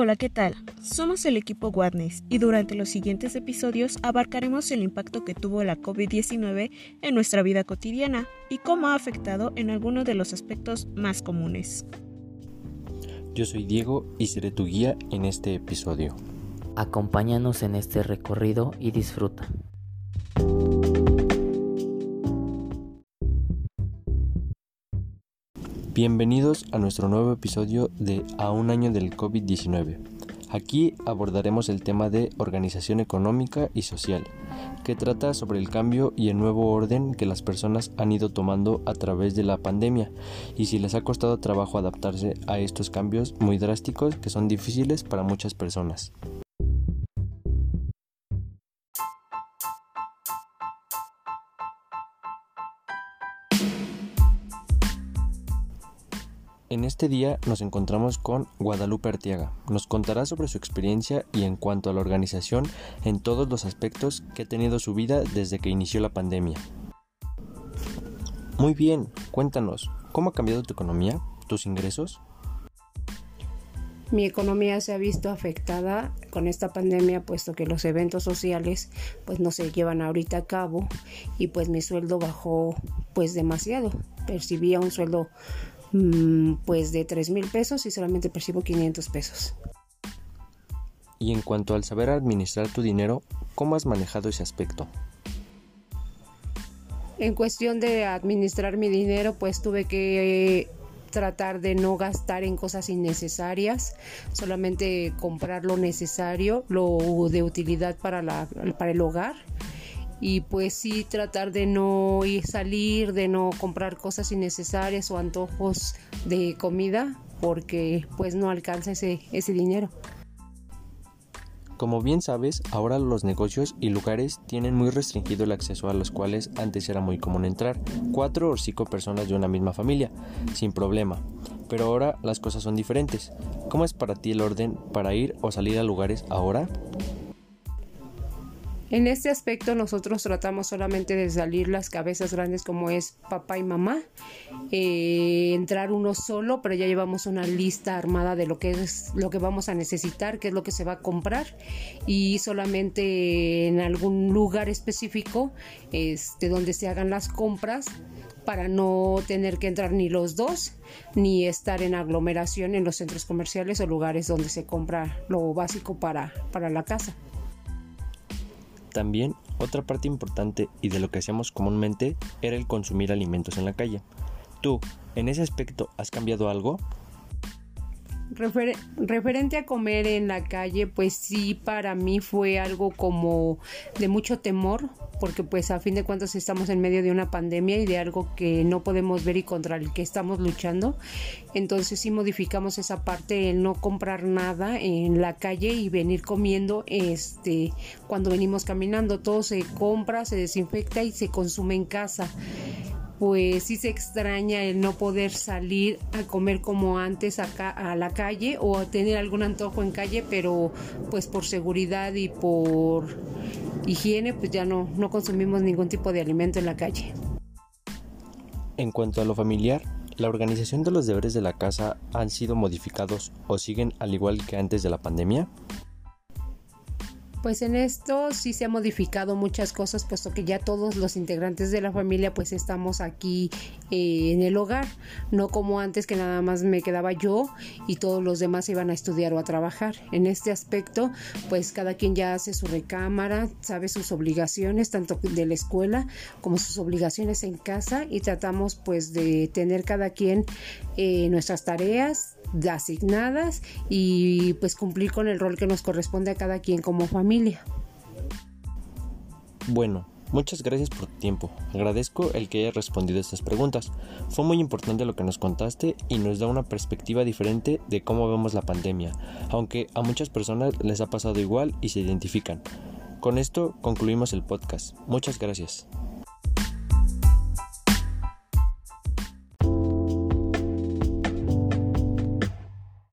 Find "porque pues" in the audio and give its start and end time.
117.40-118.34, 185.20-185.70